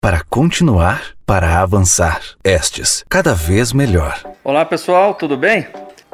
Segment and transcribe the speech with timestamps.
[0.00, 2.20] para continuar, para avançar.
[2.44, 4.22] Estes, cada vez melhor.
[4.44, 5.66] Olá pessoal, tudo bem?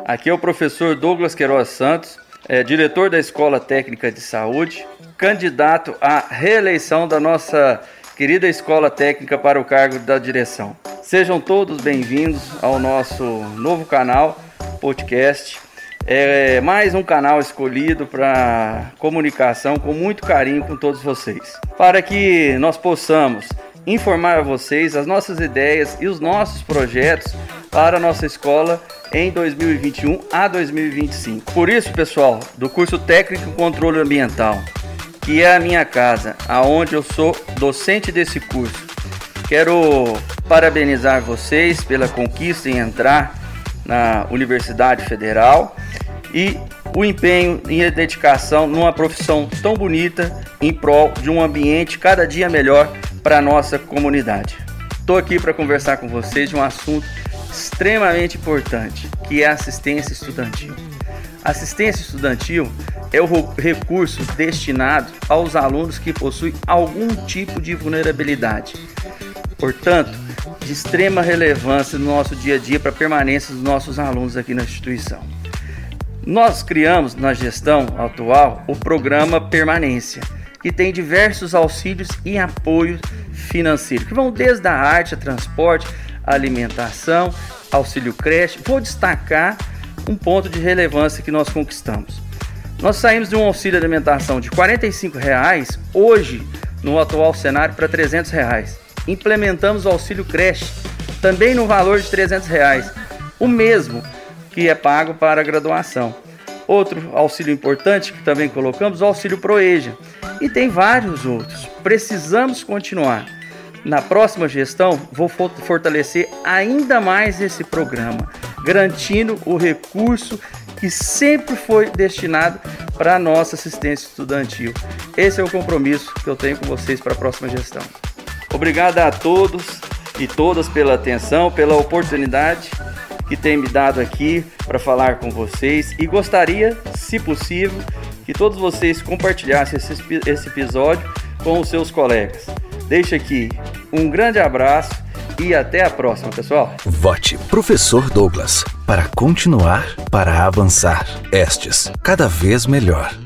[0.07, 2.19] Aqui é o professor Douglas Queiroz Santos,
[2.49, 4.87] é, diretor da Escola Técnica de Saúde,
[5.19, 7.81] candidato à reeleição da nossa
[8.17, 10.75] querida Escola Técnica para o cargo da direção.
[11.03, 14.41] Sejam todos bem-vindos ao nosso novo canal,
[14.81, 15.61] podcast.
[16.07, 22.59] É mais um canal escolhido para comunicação com muito carinho com todos vocês, para que
[22.59, 23.47] nós possamos
[23.87, 27.35] informar a vocês as nossas ideias e os nossos projetos
[27.71, 31.53] para a nossa escola em 2021 a 2025.
[31.53, 34.59] Por isso, pessoal, do curso Técnico Controle Ambiental,
[35.21, 38.87] que é a minha casa, aonde eu sou docente desse curso,
[39.49, 40.15] quero
[40.49, 43.39] parabenizar vocês pela conquista em entrar
[43.85, 45.77] na Universidade Federal
[46.33, 46.59] e
[46.97, 52.27] o empenho e a dedicação numa profissão tão bonita em prol de um ambiente cada
[52.27, 52.91] dia melhor
[53.25, 54.55] para nossa comunidade.
[54.93, 57.07] Estou aqui para conversar com vocês de um assunto
[57.51, 60.75] extremamente importante, que é a assistência estudantil.
[61.43, 62.71] Assistência estudantil
[63.11, 63.27] é o
[63.57, 68.75] recurso destinado aos alunos que possuem algum tipo de vulnerabilidade.
[69.57, 70.13] Portanto,
[70.61, 74.53] de extrema relevância no nosso dia a dia para a permanência dos nossos alunos aqui
[74.53, 75.23] na instituição.
[76.27, 80.23] Nós criamos na gestão atual o programa Permanência,
[80.65, 82.99] que tem diversos auxílios e apoios
[83.35, 85.87] financeiros, que vão desde a arte, a transporte,
[86.25, 87.35] a alimentação,
[87.71, 88.59] auxílio creche.
[88.65, 89.59] Vou destacar
[90.09, 92.19] um ponto de relevância que nós conquistamos.
[92.81, 96.43] Nós saímos de um auxílio alimentação de R$ reais hoje,
[96.83, 98.79] no atual cenário, para R$ reais.
[99.07, 100.65] Implementamos o auxílio creche,
[101.21, 102.91] também no valor de R$ reais,
[103.39, 104.03] o mesmo
[104.51, 106.24] que é pago para a graduação.
[106.67, 109.97] Outro auxílio importante que também colocamos, o auxílio Proeja.
[110.41, 111.67] E tem vários outros.
[111.83, 113.27] Precisamos continuar.
[113.85, 118.31] Na próxima gestão, vou fortalecer ainda mais esse programa,
[118.65, 120.41] garantindo o recurso
[120.81, 122.59] que sempre foi destinado
[122.97, 124.73] para a nossa assistência estudantil.
[125.17, 127.83] Esse é o compromisso que eu tenho com vocês para a próxima gestão.
[128.53, 129.81] Obrigado a todos
[130.19, 132.71] e todas pela atenção, pela oportunidade
[133.29, 137.79] que tem me dado aqui para falar com vocês e gostaria, se possível,
[138.25, 139.93] que todos vocês compartilhassem esse,
[140.27, 141.09] esse episódio
[141.43, 142.47] com os seus colegas.
[142.89, 143.49] Deixo aqui
[143.93, 144.95] um grande abraço
[145.41, 146.75] e até a próxima, pessoal.
[146.85, 151.07] Vote Professor Douglas para continuar, para avançar.
[151.33, 153.24] Estes, cada vez melhor.